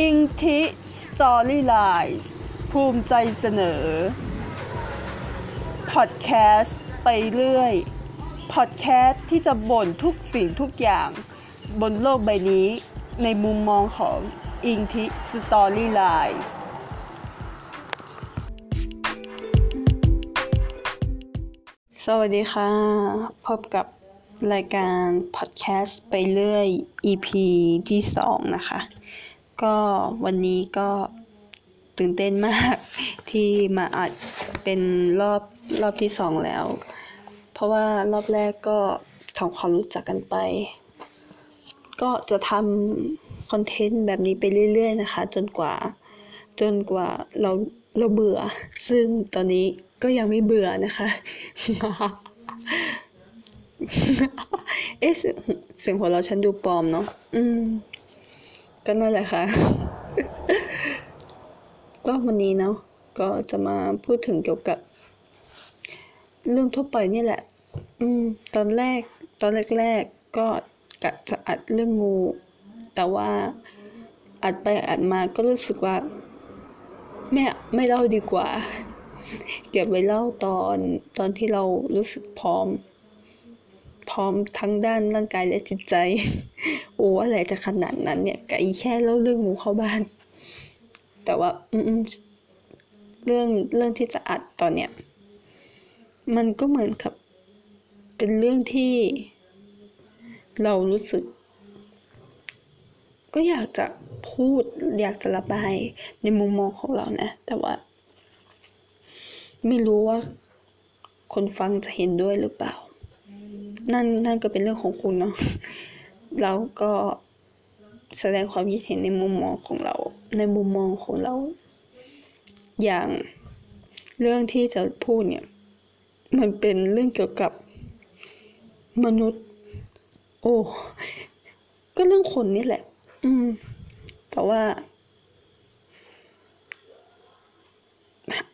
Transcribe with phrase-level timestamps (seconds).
[0.00, 0.60] อิงทิ
[0.96, 2.30] สตอรี่ไลน์
[2.70, 3.84] ภูมิใจเสนอ
[5.92, 6.28] พอดแค
[6.60, 7.74] สต์ไปเรื่อย
[8.52, 11.08] พอดแคสต์ที่จะบ่นทุกสิ่งทุกอย่าง
[11.80, 12.68] บนโลกใบนี้
[13.22, 14.18] ในมุมมองของ
[14.66, 16.44] อิงทิสตอรี่ไลน์
[22.04, 22.70] สวัสดีค่ะ
[23.46, 23.86] พบกับ
[24.52, 25.04] รายการ
[25.36, 26.68] พอดแคสต์ไปเรื่อย
[27.10, 27.28] EP
[27.88, 28.80] ที่ 2 นะคะ
[29.62, 29.74] ก็
[30.24, 30.88] วันนี้ก็
[31.98, 32.76] ตื่นเต้นมาก
[33.30, 34.10] ที่มาอัด
[34.64, 34.80] เป็น
[35.20, 35.42] รอบ
[35.82, 36.64] รอบที่2แล้ว
[37.52, 38.78] เพราะว่ารอบแรกก็
[39.38, 40.34] ทำความรู้จักกันไป
[42.00, 45.74] ก็จะทำคอนเทนต์แบบนี้ไปเรื่อย ๆ นะคะ จนกว่า
[46.60, 47.08] จนกว่า
[47.40, 47.50] เรา
[47.98, 48.38] เราเบื่อ
[48.88, 49.66] ซึ่งตอนนี้
[50.02, 51.08] ก็ยังไม่เบื่อนะคะ
[55.00, 55.36] เอ๊ะเสียง
[55.80, 57.60] เสียงหัวเราฉันดูปลอมเนาะอืม
[58.86, 59.42] ก็นั่นแหละค่ะ
[62.06, 62.74] ก็วันนี้เนาะ
[63.18, 64.78] ก็จะมาพูดถึงเกี่ยวกับ
[66.50, 67.40] เรื่องทั่วไปนี่แหละ
[68.00, 68.22] อืม
[68.54, 69.00] ตอนแรก
[69.40, 70.46] ตอนแรกๆก็
[71.02, 72.16] กะจะอัดเรื่องงู
[72.94, 73.30] แต่ว่า
[74.44, 75.96] อัดไปอัดมาก็รู้สึกว่า
[77.32, 77.42] ไม่
[77.74, 78.48] ไม่เล่าดีกว่า
[79.70, 80.76] เก็บไว้เล่าตอน
[81.18, 81.62] ตอนที่เรา
[81.96, 82.66] รู้สึกพร้อม
[84.10, 85.94] พร้อมทั้งด้านร่างกายและจิตใจ
[86.96, 90.00] โอ้อะไรจะขนาดนั้นเนี่ยไก่แค่เล่าเรื่องงูเข้าบ้าน
[91.24, 92.00] แต่ว่า อืม
[93.26, 94.90] เรื่องเรื่องที่จะอัดตอนเนี้ย
[96.36, 97.12] มันก็เหมือนกับ
[98.16, 98.94] เป็นเรื่องที่
[100.62, 101.24] เรารู้สึก
[103.34, 103.86] ก็อยากจะ
[104.30, 104.62] พูด
[105.00, 105.74] อยากจะระบาย
[106.22, 107.74] ในมุมมองของเรานะ แต่ว่า
[109.66, 110.18] ไม่รู้ว่า
[111.32, 112.74] คนฟังจะเห็นด้วยหรือเปล่า
[113.92, 115.34] นั่นนั่นก็เป็นเรื่องของคุณเนาะ
[116.42, 116.92] เราก็
[118.18, 119.96] แสดงความคิดเห็นในมุมมองของเรา
[120.38, 121.34] ในมุมมองของเรา
[122.84, 123.08] อย่าง
[124.20, 125.44] เรื่องที่จะพูดเนี่ย
[126.38, 127.52] มันเป็นเรื่องเกี่ยวกับ
[129.04, 129.42] มนุษย์
[130.42, 130.56] โอ้
[131.96, 132.82] ก็เรื่องคนนี่แหละ
[133.24, 133.46] อืม
[134.30, 134.62] แต่ว่า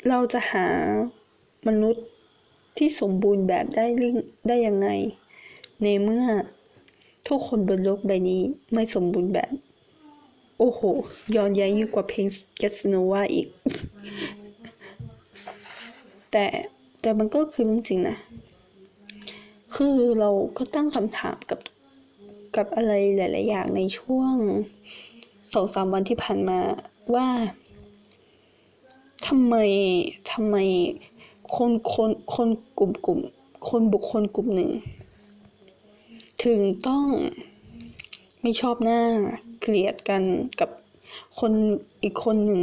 [0.08, 0.66] เราจะหา
[1.68, 2.04] มนุษย์
[2.76, 3.86] ที่สมบูรณ์แบบได้
[4.48, 4.88] ได้ยังไง
[5.82, 6.24] ในเมื่อ
[7.28, 8.40] ทุกคนบนโลกใบนี้
[8.72, 9.50] ไม่สมบูรณ์แบบ
[10.58, 10.80] โอ้โห
[11.36, 12.26] ย้อนแย้งยิ่งกว่าเพลง
[12.60, 13.46] Get Nova อีก
[16.30, 16.44] แต่
[17.00, 18.16] แต่มันก็คือเรื่องจริงนะ
[19.74, 21.60] คือเราก็ตั้งคำถามกับ
[22.56, 24.34] กับอะไรหลาย ๆ อย่างในช่วง
[25.52, 26.58] สองสามวันที่ผ่านมา
[27.14, 27.28] ว่า
[29.26, 29.54] ทำไม
[30.32, 30.56] ทำไม
[31.56, 33.20] คนคนคนกลุ่มกลุ่ม
[33.68, 34.70] คนบุคคลกลุ่มหนึ่ง
[36.44, 37.06] ถึงต้อง
[38.42, 39.00] ไม่ชอบหน้า
[39.60, 40.22] เกลียดกัน
[40.60, 40.70] กับ
[41.40, 41.52] คน
[42.02, 42.60] อีกคนหนึ่ง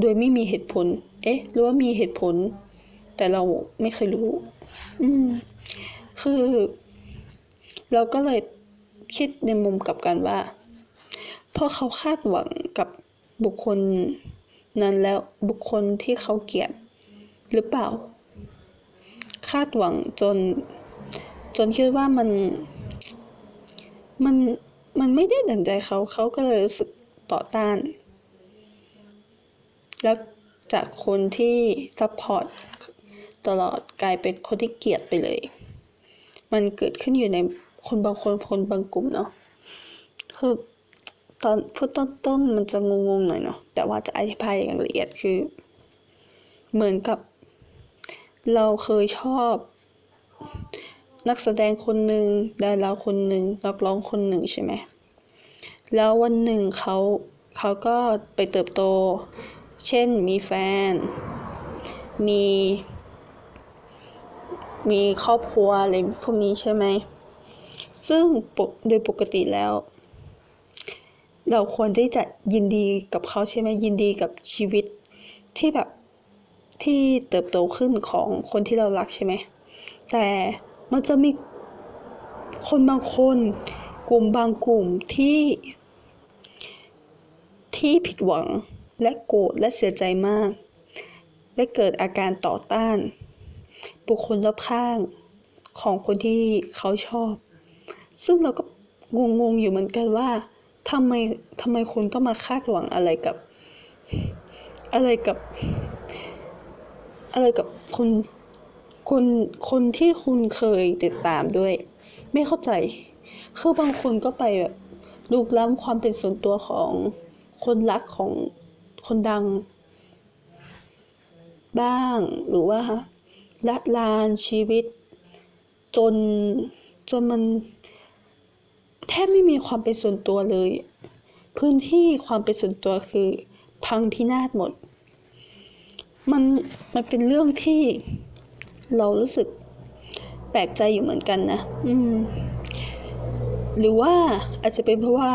[0.00, 0.86] โดยไม่มีเหตุผล
[1.24, 2.34] เอ๊ะ หรือว่ามีเหตุผล
[3.16, 3.42] แต่เรา
[3.80, 4.28] ไม่เคยรู้
[5.02, 5.26] อืม
[6.22, 6.42] คือ
[7.92, 8.40] เราก็เลย
[9.16, 10.38] คิดในมุมกับกันว่า
[11.54, 12.48] พราะเขาคาดหวัง
[12.78, 12.88] กับ
[13.44, 13.78] บุคคล
[14.82, 16.70] นั้นแล้วบุคคลที่เขาเกลียด
[17.52, 17.86] หรือเปล่า
[19.50, 20.36] คาดหวังจน
[21.56, 22.28] จนคิดว่ามัน
[24.24, 24.36] มัน
[25.00, 26.88] มันไม่ได้ดั่งใจเขาเขาก็เลยรู้สึก
[27.32, 27.76] ต่อต้าน
[30.02, 30.16] แล้ว
[30.72, 31.56] จากคนที่
[32.00, 32.44] support
[33.46, 35.38] ตลอดกลายเป็นคนที่เกลียดไปเลย
[36.52, 37.38] มันเกิดขึ้นอยู่ใน
[37.86, 39.28] คนบางคนคนบางกลุ่มเนาะ
[40.38, 40.52] คือ
[41.42, 45.36] ตอนพูดต้นๆมันจะงงๆหน่อยเนาะแต่ว่าจะอธิบายอย่างละเอียดคือ
[46.72, 47.18] เหมือนกับ
[48.54, 49.54] เราเคยชอบ
[51.28, 52.26] นักแสดงคนหนึ่ง
[52.62, 54.72] ดาราคนหนึ่งนักร้องคนหนึ่งใช่ไหม
[55.94, 56.96] แล้ววันหนึ่งเขา
[57.56, 57.96] เขาก็
[58.34, 58.82] ไปเติบโต
[59.86, 60.52] เช่นมีแฟ
[60.90, 60.92] น
[62.26, 62.44] มี
[64.90, 66.84] มีครอบครัวอะไรพวกนี้ใช่ไหม
[68.08, 68.24] ซึ่ง
[68.88, 69.72] โดยปกติแล้ว
[71.50, 72.22] เราควรที่จะ
[72.54, 74.84] ยินดีกับเขาใช่ไหมยินดีกับชีวิต
[75.58, 75.88] ที่แบบ
[76.82, 79.32] ที่เติบโตขึ้นของคนที่เรารักใช่ไหม
[80.10, 80.26] แต่
[80.96, 81.30] มันจะมี
[82.68, 83.36] คนบางคน
[84.10, 85.40] กลุ่มบางกลุ่มที่
[87.76, 88.46] ที่ผิดหวัง
[89.02, 90.48] และโกรธและเสียใจมาก
[91.54, 92.96] และเกิดอาการต่อต้าน
[94.08, 94.98] บุคคลรอบข้าง
[95.80, 96.42] ของคนที่
[96.76, 97.32] เขาชอบ
[98.24, 98.64] ซึ่งเราก็
[99.40, 100.28] งงๆอยู่เหมือนกันว่า
[100.90, 101.12] ทำไม
[101.60, 103.36] ทำไมคุณต้องมาคาดหวังอะไรกับ
[104.94, 105.36] อะไรกับ
[107.34, 108.08] อะไรกับคน
[109.10, 109.24] คน
[109.70, 111.72] คนที่คุณเคยติดตามด้วย
[112.32, 112.70] ไม่เข้าใจ
[113.58, 114.74] คือบางคนก็ไปแบบ
[115.32, 116.90] ลุกล้ำความเป็นส่วนตัวของ
[117.64, 118.30] คนรักของ
[119.06, 119.44] คนดัง
[121.80, 122.18] บ้าง
[122.48, 122.80] หรือว่า
[123.68, 124.84] ละลานชีวิต
[125.96, 126.14] จน
[127.10, 127.42] จนมัน
[129.08, 130.70] แทบไม่มีความเป็นส่วนตัวเลย
[131.58, 133.28] พื้นที่ความเป็นส่วนตัวคือ
[133.84, 134.72] พังพินาศหมด
[136.30, 136.42] มัน
[136.94, 137.82] มันเป็นเรื่องที่
[138.98, 139.46] เรารู้สึก
[140.50, 142.14] แปลกใจอยู่เหมือนกันนะ อืม
[143.78, 144.14] หรือว่า
[144.62, 145.30] อาจจะเป็นเพราะว่า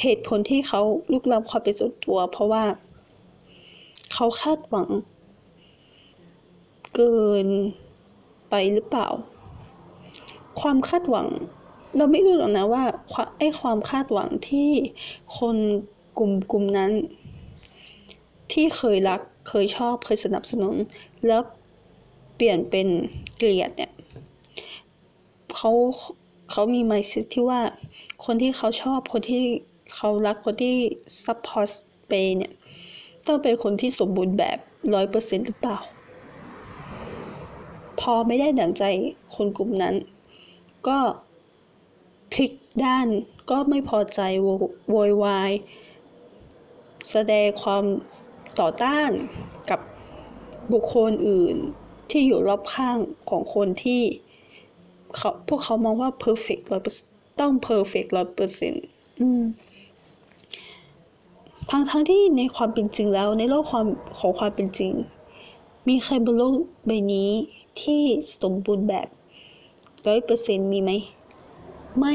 [0.00, 0.80] เหตุผลที่เขา
[1.12, 2.64] ลุกล้ำความเป็นส่วนตัว เพราะว่า
[4.14, 4.88] เขาคาดหวัง
[6.94, 7.46] เกิน
[8.50, 9.08] ไปหรือเปล่า
[10.60, 11.28] ความคาดหวัง
[11.96, 12.84] เราไม่รู้หรอกนะว่า
[13.38, 14.70] ไอ้ความคาดหวังที่
[15.38, 15.56] คน
[16.18, 16.92] กลุ่มกลุ่มนั้น
[18.52, 20.74] ที่เคยรักเคยชอบเคยสนับสนุน
[21.26, 21.40] แล้ว
[22.36, 22.88] เปลี่ยนเป็น
[23.36, 23.92] เกลียดเนี่ย
[25.56, 25.70] เขา
[26.50, 27.60] เขามี mindset ที่ว่า
[28.24, 29.42] คนที่เขาชอบคนที่
[29.94, 30.76] เขารักคนที่
[31.24, 31.70] support
[32.06, 32.52] ไปเนี่ย
[33.26, 34.58] ต้องเป็นคนที่สมบูรณ์แบบ
[34.94, 35.78] ร้อยเปอร์เซ็นต์หรือเปล่า
[38.00, 38.84] พอไม่ได้ดั่งใจ
[39.34, 39.94] คนกลุ่มนั้น
[40.88, 40.98] ก็
[42.32, 42.52] พลิก
[42.84, 43.06] ด้าน
[43.50, 44.20] ก็ไม่พอใจ
[44.90, 45.50] โวยวาย
[47.10, 47.84] แสดงความ
[48.60, 49.10] ต่อต้าน
[49.70, 49.80] กับ
[50.72, 51.56] บุคคลอื่น
[52.10, 52.96] ที่อยู่รอบข้าง
[53.30, 54.00] ของคนที่
[55.16, 56.82] เขาพวกเขามองว่า perfect ร้อย
[57.40, 58.84] ต้อง perfect ร้อยเปอร์เซ็นต์
[61.70, 63.86] ทั้งทั้งที่ในความเป็นจริงแล้ว ในโลกความ
[64.18, 64.92] ของความเป็นจริง
[65.88, 66.54] มีใครบนโลก
[66.86, 67.30] ใบนี้
[67.80, 68.02] ที่
[68.42, 69.08] สมบูรณ์แบบ
[70.06, 70.90] ร้อยเปอร์เซ็นต์มีไหม
[71.98, 72.14] ไม่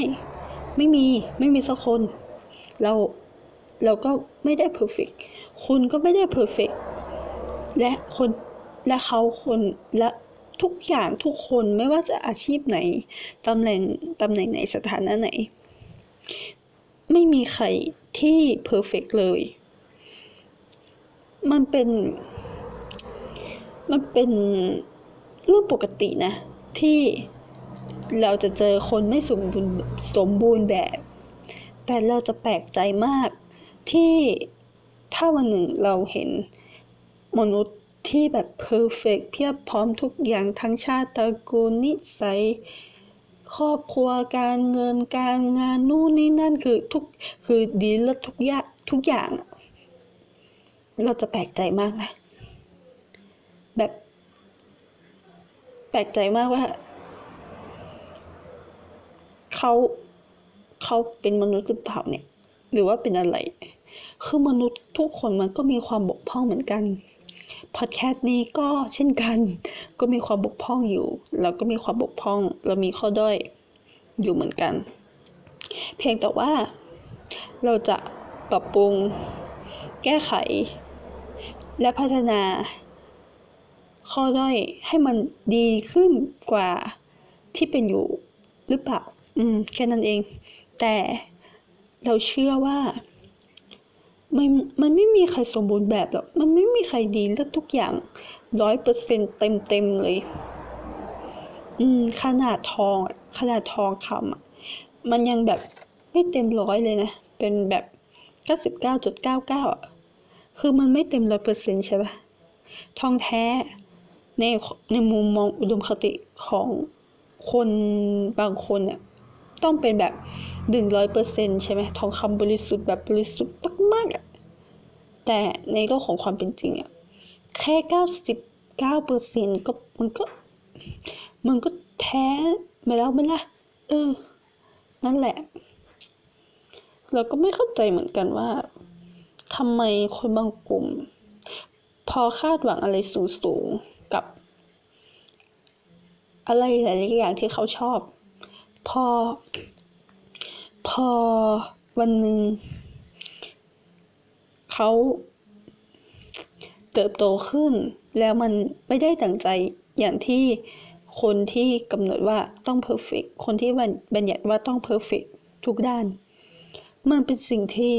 [0.75, 1.05] ไม่มี
[1.39, 2.01] ไม่มีสักคน
[2.81, 2.93] เรา
[3.85, 4.11] เราก็
[4.43, 5.13] ไม่ได้ perfect
[5.65, 6.73] คุณก็ไม่ได้ perfect
[7.79, 8.29] และคน
[8.89, 9.61] และเขาคน
[9.97, 10.09] และ
[10.61, 12.77] ทุกอย่างทุกคนไม่ว่าจะอาชีพไหน
[13.47, 13.79] ตำแหน่ง
[14.21, 15.29] ตำแหน่งไหนสถานะไหน
[17.11, 17.65] ไม่มีใคร
[18.19, 19.41] ที่เพอร์เฟกเลย
[21.51, 21.89] มันเป็น
[23.91, 24.29] มันเป็น
[25.47, 26.33] เรื่องปกตินะ
[26.79, 26.99] ที่
[28.21, 29.73] เราจะเจอคนไม่สมบูรณ์
[30.15, 30.97] สมบูรณ์แบบ
[31.85, 33.29] แต่เราจะแปลกใจมาก
[33.91, 34.13] ที่
[35.13, 36.29] ถ้าวันหนึ่งเราเห็น
[37.39, 37.77] มนุษย์
[38.07, 42.41] ที่แบบเพอร์เฟกเพียบพร้อมทุกอย่างทั้งชาติตระกูลนิสัย
[43.55, 47.03] ครอบครัวการเงินการงานนู่นนี่นั่นคือทุก
[47.45, 49.29] คือดีแล้วทุกอย่างทุกอย่าง
[51.03, 52.09] เราจะแปลกใจมากนะ
[53.77, 53.91] แบบ
[55.89, 56.63] แปลกใจมากว่า
[59.55, 59.71] เขา
[60.83, 62.25] เขาเป็นมนุษย์หรือเปล่าเนี่ย
[62.71, 63.37] หรือว่าเป็นอะไร
[64.25, 66.83] คือมนุษย์ทุกคนมันก็มีความบกพร่องเหมือนกัน
[67.77, 69.37] พอดแคสต์นี้ก็เช่นกัน
[69.99, 71.07] ก็มีความบกพร่องอยู่
[71.41, 73.35] เราก็มีความบกพร่อง เรามีข้อด้อย
[74.21, 74.73] อยู่เหมือนกัน
[75.97, 76.51] เพียงแต่ว่า
[77.65, 77.97] เราจะ
[78.49, 78.93] ปรับปรุง
[80.03, 80.31] แก้ไข
[81.81, 82.41] และพัฒนา
[84.11, 84.55] ข้อด้อย
[84.87, 85.15] ให้มัน
[85.55, 86.11] ดีขึ้น
[86.51, 86.69] กว่า
[87.55, 88.05] ที่เป็นอยู่
[88.69, 89.01] หรือเปล่า
[89.37, 90.19] อืม แค่นั้นเอง
[90.79, 90.95] แต่
[92.05, 92.79] เราเชื่อว่า
[94.37, 94.49] มัน
[94.81, 97.93] มันไม่มีใครสมบูรณ์แบบหรอกมันไม่มีใครดีแล้วทุกอย่าง
[98.61, 100.15] ร้อยเปอร์เซ็นต์เต็มเต็มเลย
[101.79, 102.97] อืม ขนาดทอง
[103.37, 105.59] ขนาดทองคำมันยังแบบ
[106.11, 107.83] ไม่เต็มร้อยเลยนะ เป็นแบบ
[108.45, 109.81] เก้าสิบเก้าจุดเก้าเก้าอะ
[110.59, 112.11] คือมันไม่เต็มร้อยเปอร์เซ็นต์ใช่ปะ
[112.99, 113.43] ทองแท้
[114.39, 114.43] ใน
[114.91, 116.11] ในมุมมองอุดมคติ
[116.45, 116.67] ของ
[117.51, 117.69] คน
[118.39, 118.99] บางคนเนี่ย
[119.63, 120.13] ต้องเป็นแบบ
[120.69, 123.55] หนึ่งร้อยเปอร์เซ็นใช่ไหมทองคำบริสุทธิ์แบบบริสุทธิ์
[123.93, 124.23] มากอะ
[125.25, 125.39] แต่
[125.73, 126.89] ในโลกของความเป็นจริงอะ
[127.59, 128.37] แค่เก้าสิบ
[128.79, 130.23] เก้าเปอร์เซ็นก็มันก็
[131.47, 131.69] มันก็
[132.01, 132.27] แท้
[132.83, 133.41] ไปแล้วไม่ละ
[133.89, 134.09] เออ
[135.05, 135.35] นั่นแหละ
[137.13, 138.49] เราก็ไม่เข้าใจเหมือนกันว่า
[139.55, 139.81] ทำไม
[140.17, 140.85] คนบางกลุ่ม
[142.09, 142.97] พอคาดหวังอะไร
[143.43, 144.23] สูงๆกับ
[146.47, 147.99] อะไรหลายๆอย่างที่เขาชอบ
[148.89, 149.05] พอ
[150.89, 151.09] พอ
[151.99, 152.37] วันหนึ่ง
[154.81, 154.95] เขา
[156.93, 157.73] เติบโตขึ้น
[158.19, 158.51] แล้วมัน
[158.87, 159.47] ไม่ได้ตั้งใจ
[159.99, 160.43] อย่างที่
[161.21, 163.71] คนที่กำหนดว่าต้องเพอร์เฟกคนที่
[164.15, 165.23] บัญญัติว่าต้องเพอร์เฟก
[165.65, 166.05] ทุกด้าน
[167.11, 167.95] มันเป็นสิ่งที่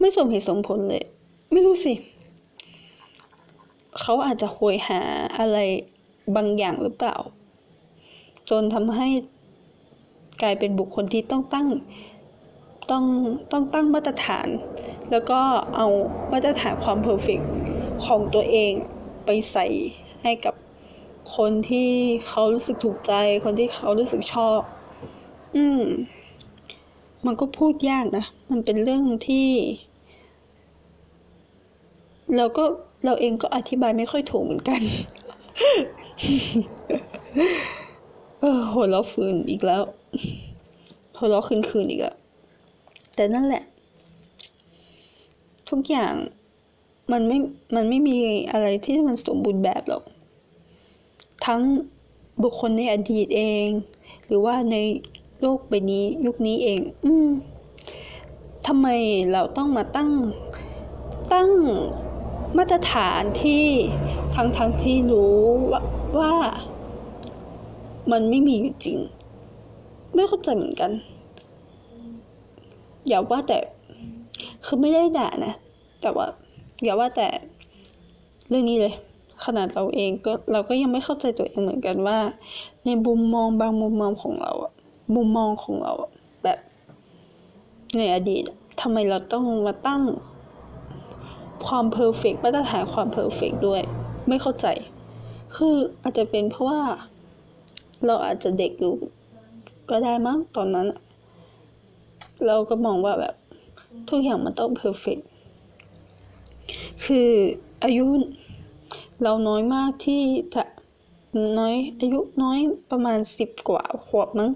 [0.00, 1.04] ไม่สมเหตุสมผลเลย
[1.52, 1.94] ไม่รู้สิ
[4.00, 5.00] เขาอาจจะโหยหา
[5.38, 5.58] อะไร
[6.36, 7.16] บางอย่างหรือเปล่า
[8.50, 9.08] จนทำให้
[10.42, 11.68] กลายเป็นบุคคลที่ต้องตั้ง
[12.90, 13.04] ต้อง
[13.52, 14.48] ต้องตั้งมาตรฐาน
[15.10, 15.40] แล้วก็
[15.76, 15.86] เอา
[16.32, 17.40] มาตรฐานความเพอร์เฟก
[18.06, 18.72] ของตัวเอง
[19.24, 19.66] ไปใส่
[20.22, 20.54] ให้กับ
[21.36, 21.90] คนที่
[22.26, 23.12] เขารู้สึกถูกใจ
[23.44, 24.60] คนที่เขารู้สึกชอบ
[25.56, 25.82] อืม
[27.26, 29.48] มันก็พูดยากนะ มันเป็นเรื่องที่
[32.36, 32.64] เราก็
[33.04, 34.80] เราเองก็อธิบายไม่ค่อยถูกเหมือนกัน
[38.40, 39.82] เออหัวเราะฟืนอีกแล้ว
[41.18, 42.16] หัวเราะคืนคืนอีกแล้ว
[43.16, 43.62] แต่นั่นแหละ
[45.68, 46.14] ทุกอย่าง
[47.12, 47.38] มันไม่
[47.74, 48.18] มันไม่มี
[48.52, 50.02] อะไรที่มันสมบูรณ์แบบหรอก
[51.46, 51.60] ทั้ง
[52.42, 53.68] บุคคลในอดีตเอง
[54.26, 54.76] หรือว่าใน
[55.40, 57.28] โลกใบนี้ยุคนี้เอง อืม
[58.66, 58.88] ทำไม
[59.32, 60.10] เราต้องมาตั้ง
[61.32, 61.50] ตั้ง
[62.58, 63.64] มาตรฐานที่
[64.34, 65.38] ทั้งทั้งที่รู้
[65.72, 65.82] ว่า
[66.18, 66.32] ว่า
[68.12, 68.98] มันไม่มีอยู่จริง
[70.14, 70.90] ไม่เข้าใจเหมือนกัน
[73.08, 73.58] อย่าว่าแต่
[74.66, 75.54] คือไม่ได้ด่านะ
[76.02, 76.26] แต่ว่า
[76.82, 77.28] อย่าว่าแต่
[78.48, 78.94] เรื่องนี้เลย
[79.44, 82.18] ขนาดเราเองก็เราก็ยังไม่เข้าใจตัวเองเหมือนกันว่า
[82.84, 84.72] ในมุมมองบางมุมมองของเราอะ
[85.14, 85.92] มุมมองของเรา
[86.42, 86.58] แบบ
[87.96, 88.42] ในอดีต
[88.80, 90.02] ทำไมเราต้องมาตั้ง
[91.66, 93.82] ความ perfect มาตรฐานความ perfect ด้วย
[94.28, 94.66] ไม่เข้าใจ
[95.56, 96.80] คืออาจจะเป็นเพราะว่า
[98.06, 98.94] เราอาจจะเด็กอยู่
[99.90, 101.00] ก็ได้มั้งตอนนั้นอะ
[102.46, 103.34] เราก็มองว่าแบบ
[104.08, 105.18] ทุกอย่างมันต้อง perfect
[107.04, 107.30] คือ
[107.84, 108.04] อายุ
[109.22, 110.22] เราน้อยมากที่
[110.54, 110.64] จะ
[111.58, 112.58] น้อยอายุน้อย
[112.90, 114.50] ประมาณสิบกว่าขวบมั้ง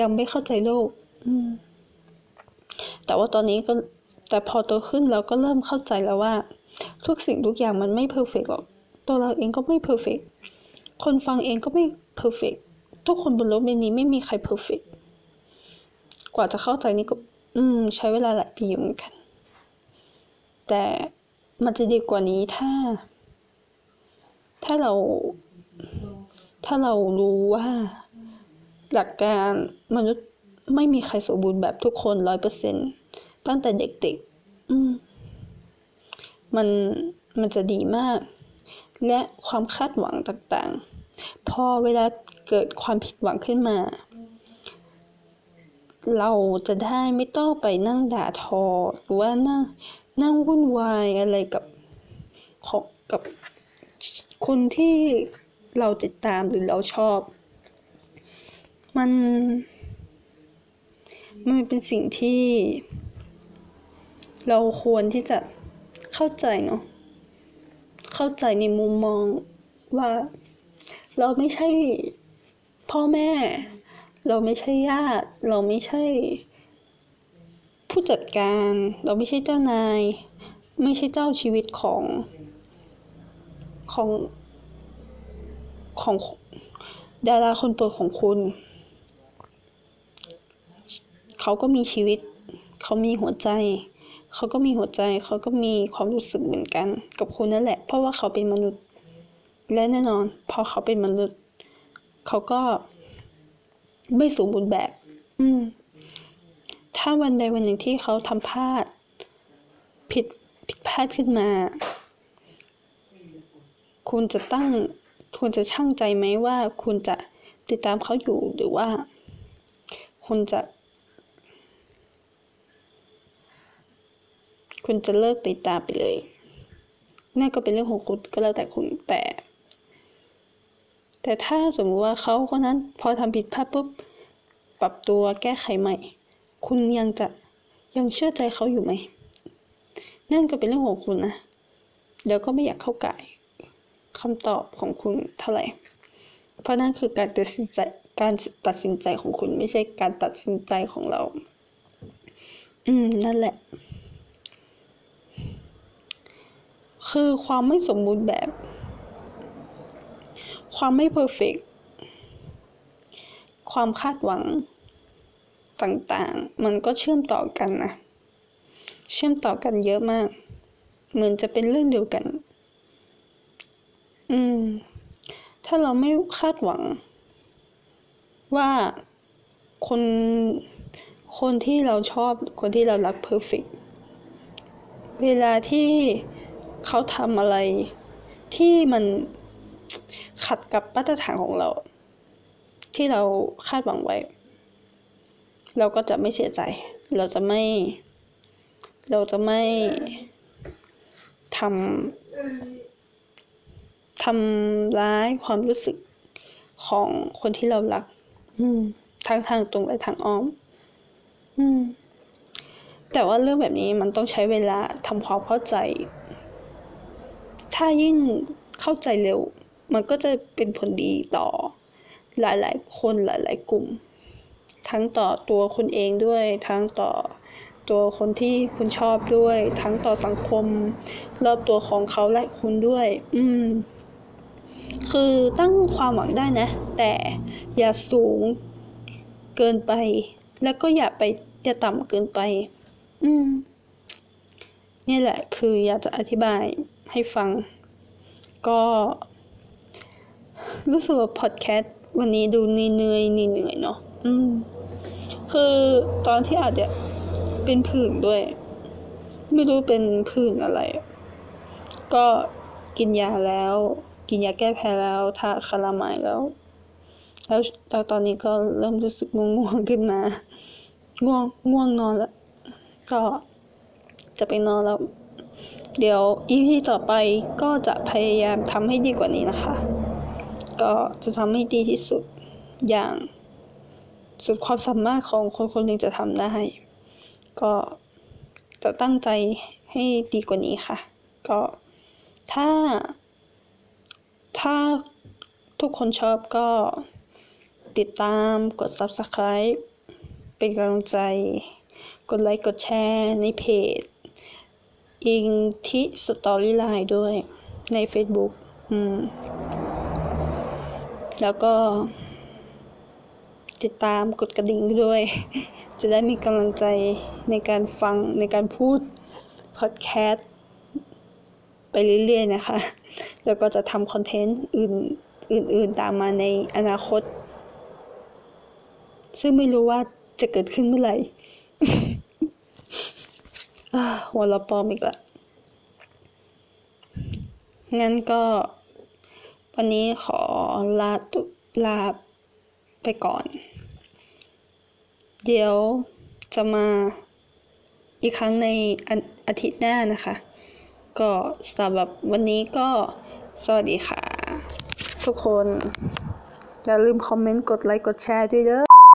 [0.00, 0.88] ยังไม่เข้าใจโลก
[3.06, 3.72] แต่ว่าตอนนี้ก็
[4.28, 6.34] แต่พอโตขึ้นเราก็เริ่มเข้าใจแล้วว่า
[7.06, 8.64] ทุกสิ่งทุกอย่างมันไม่ perfect หรอก
[9.06, 10.18] ตัวเราเองก็ไม่ perfect
[11.04, 11.84] คนฟังเองก็ไม่
[12.16, 12.54] perfect
[13.06, 14.80] ทุกคนบนโลกใบนี้ไม่มีใคร perfect
[16.36, 17.14] กว่าจะเข้าใจนี่ก็
[17.56, 19.12] อืม ใช้เวลาหลายปีอยู่เหมือนกัน
[20.68, 20.84] แต่
[21.64, 22.70] มันจะดีกว่านี้ถ้า
[24.64, 24.92] ถ้าเรา
[26.64, 27.66] ถ้าเรารู้ว่า
[28.94, 29.50] หลักการ
[29.96, 30.26] มนุษย์
[30.74, 32.74] ไม่มีใครสมบูรณ์แบบทุกคนร้อยเปอร์เซ็น
[33.46, 34.90] ตั้งแต่เด็กๆ อืม
[36.56, 36.68] มัน
[37.40, 38.18] มันจะดีมาก
[39.06, 42.04] และความคาดหวังต่างๆ พอเวลา
[42.48, 43.76] เกิดความผิดหวังขึ้นมา
[46.18, 46.32] เรา
[46.66, 48.64] จะได้ไม่ต้องไปนั่งด่าทอ
[49.02, 49.62] หรือว่านั่ง
[50.22, 51.64] นั่งวุ่นวายอะไรกับ
[52.66, 53.20] ของกับ
[54.46, 54.96] คนที่
[55.78, 57.18] เราติดตามหรือเราชอบ
[58.96, 59.10] มัน
[61.48, 62.42] มันเป็นสิ่งที่
[64.48, 65.38] เราควรที่จะ
[66.14, 66.80] เข้าใจเนาะ
[68.14, 69.24] เข้าใจในมุมมอง
[69.98, 70.10] ว่า
[71.18, 71.68] เราไม่ใช่
[72.90, 73.30] พ่อแม่
[74.28, 76.02] เราไม่ใช่ญาติ เราไม่ใช่
[77.90, 78.72] ผู้จัดการ
[79.04, 80.00] เราไม่ใช่เจ้านาย
[80.82, 82.02] ไม่ใช่เจ้าชีวิตของ
[83.92, 84.08] ของ
[86.02, 86.16] ของ
[87.28, 88.38] ดาราคนโปรดของคุณ
[91.40, 92.18] เขาก็มีชีวิต
[92.82, 93.48] เขามีหัวใจ
[94.34, 96.86] เขาก็มีหัวใจ เขาก็มีความรู้สึกเหมือนกัน
[97.18, 98.82] กับคุณนั่นแหละ เพราะว่าเขาเป็นมนุษย์
[99.74, 101.36] และแน่นอน พอเขาเป็นมนุษย์
[102.26, 102.60] เขาก็
[104.16, 104.90] ไม่สมบูรณ์แบบ
[105.40, 105.60] อืม
[106.96, 108.84] ถ้าวันใดวันหนึ่งที่เขาทำพลาด
[110.12, 110.24] ผิด
[110.66, 111.48] ผิดพลาดขึ้นมา
[114.10, 114.70] คุณจะตั้ง
[115.38, 117.14] คุณจะช่างใจไหมว่า คุณจะ
[117.70, 118.88] ติดตามเขาอยู่หรือว่า
[120.26, 120.60] คุณจะ
[124.84, 126.16] คุณจะเลิกติดตามไปเลย
[127.38, 129.22] นั่นก็เป็นเรื่องของคุณก็แล้วแต่คุณแต่
[131.22, 133.86] แต่ถ้าสมมติว่าเขาคนนั้นพอทำผิดพลาดปุ๊บ
[134.80, 135.94] ปรับตัวแก้ไขใหม่
[136.66, 137.26] คุณยังจะ
[137.96, 138.92] ยังเชื่อใจเขาอยู่ไหม
[140.32, 141.34] นั่นก็เป็นเรื่องของคุณนะ
[142.26, 143.14] เดี๋ยวก็ไม่อยากเข้าไก่
[144.20, 145.64] คำตอบของคุณเท่าไหร่
[146.60, 147.78] เพราะนั่นคือการตัดสินใจ
[148.20, 148.32] การ
[148.66, 151.20] ตัดสินใจของคุณไม่ใช่การตัดสินใจของเรา
[152.86, 153.54] อืม นั่นแหละ
[157.10, 158.48] คือความไม่สมบูรณ์แบบ
[160.76, 161.54] ความไม่เพอร์เฟก
[163.72, 164.42] ความคาดหวัง
[165.82, 167.92] ต่างๆ มันก็เชื่อมต่อกันนะ
[169.12, 170.28] เชื่อมต่อกันเยอะมาก
[171.12, 172.24] เหมือนจะเป็นเรื่องเดียวกัน
[174.30, 174.60] อืม
[175.64, 176.82] ถ้าเราไม่คาดหวัง
[178.56, 178.70] ว่า
[179.86, 180.02] คน
[181.38, 183.64] คนที่เราชอบ คนที่เรารักเพอร์เฟก
[185.22, 185.88] เวลาที่
[186.86, 187.56] เขาทำอะไร
[188.56, 189.04] ที่มัน
[190.46, 191.68] ขัดกับมาตรฐานของเรา
[192.94, 193.20] ที่เรา
[193.68, 194.16] คาดหวังไว้
[195.78, 196.60] เราก็จะไม่เสียใจ
[197.16, 197.62] เราจะไม่
[199.10, 199.60] เราจะไม่
[201.58, 201.70] ทำ
[204.24, 205.96] ทำร้ายความรู้สึก
[206.86, 207.08] ของ
[207.40, 208.04] คนที่เรารัก
[208.60, 208.80] อืม
[209.26, 210.44] ทั้งทางตรงและทางอ้อม
[211.58, 211.80] อืม
[213.12, 215.76] แต่ว่าเรื่องแบบนี้มันต้องใช้เวลาทำความเข้าใจ
[217.74, 218.16] ถ้ายิ่ง
[218.80, 219.40] เข้าใจเร็ว
[219.92, 221.48] มันก็จะเป็นผลดีต่อ
[222.40, 223.86] หลายๆ คนหลาย ๆ กลุ่ม
[224.90, 227.10] ทั้งต่อตัวคุณเองด้วย ทั้งต่อ
[227.90, 230.64] ตัวคนที่คุณชอบด้วย ทั้งต่อสังคม
[231.44, 233.06] รอบตัวของเขาและคุณด้วย
[233.36, 233.64] อืม
[235.10, 236.68] คือตั้งความหวังได้นะ
[236.98, 237.12] แต่
[237.78, 238.38] อย่าสูง
[239.56, 239.92] เกินไป
[240.62, 241.22] แล้วก็อย่าไป
[241.64, 242.40] อย่าต่ำเกินไป
[243.24, 243.46] อืม
[245.08, 246.62] นี่แหละคืออยากจะอธิบาย
[247.12, 247.48] ให้ฟัง
[248.68, 248.82] ก็
[250.92, 254.48] รู้สึกว่าพอดแคสต์วันนี้ดูเหนื่อยๆเหนื่อยๆเนาะอืม
[255.52, 255.74] คือ
[256.26, 256.86] ตอนที่อาจจะ
[257.64, 258.40] เป็นผื่นด้วย
[259.54, 260.80] ไม่รู้เป็นผื่นอะไร
[262.14, 262.26] ก็
[262.98, 263.74] กินยาแล้ว
[264.28, 266.40] กินยาแก้แพ้แล้วทาคาราไมายแล้ว
[267.46, 270.20] แล้วแล้วตอนนี้ก็เริ่มรู้สึกง่วงๆขึ้นมา
[271.26, 272.32] ง่วงง่วงนอนแล้ว
[273.12, 273.20] ก็
[274.38, 274.98] จะไปนอนแล้ว
[275.98, 277.12] เดี๋ยวอีพีต่อไป
[277.62, 279.74] ก็จะพยายามทำให้ดีกว่านี้นะคะ
[280.82, 282.22] ก็จะทำให้ดีที่สุด
[282.88, 283.14] อย่าง
[284.44, 286.52] สุดความสามารถของคนคนหนึ่งจะทำได้
[287.60, 287.74] ก็
[288.82, 289.28] จะตั้งใจ
[289.92, 290.98] ให้ดีกว่านี้ค่ะ
[291.48, 291.60] ก็
[292.52, 292.68] ถ้า
[294.58, 294.76] ถ้า
[295.80, 296.68] ทุกคนชอบก็
[297.98, 299.78] ติดตามกด subscribe
[300.58, 301.18] เป็นกำลังใจ
[302.30, 303.64] กดไลค์กดแชร์ในเพ
[303.98, 304.00] จ
[305.26, 305.46] อิง
[305.86, 307.34] ทิสตอรี่ไลน์ด้วย
[307.92, 308.52] ใน Facebook
[308.90, 309.16] อืม
[311.42, 311.74] แล้วก็
[313.82, 315.20] ติดตามกดกระดิ่งด้วย
[316.00, 316.84] จะได้มีกำลังใจ
[317.50, 318.98] ในการฟังในการพูด
[319.78, 320.48] พอดแคสต์
[321.90, 321.94] ไป
[322.26, 322.78] เรื่อยๆนะคะ
[323.44, 324.92] แล้วก็จะทำคอนเทนต์อื่น
[325.52, 326.44] อื่นๆตามมาใน
[326.76, 327.22] อนาคต
[329.40, 329.98] ซึ่งไม่รู้ว่า
[330.40, 331.14] จะเกิดขึ้นเมื่อไหร่
[333.94, 335.16] อ่าหัวเราะปอมอีกละ
[338.00, 338.42] งั้นก็
[339.76, 340.42] วันนี้ขอ
[341.00, 341.40] ลาตุ
[341.84, 341.98] ลา
[343.02, 343.44] ไปก่อน
[345.46, 345.74] เดี๋ยว
[346.54, 346.86] จะมา
[348.22, 348.68] อีกครั้งใน
[349.08, 349.14] อา
[349.48, 350.34] อาทิตย์หน้านะคะ
[351.18, 351.30] ก็
[351.78, 352.88] สำหรับวันนี้ก็
[353.64, 354.20] สวัสดีค่ะ
[355.24, 355.66] ทุกคน
[356.84, 358.89] อย่าลืมคอมเมนต์กดไลค์กดแชร์ด้วยเด้อ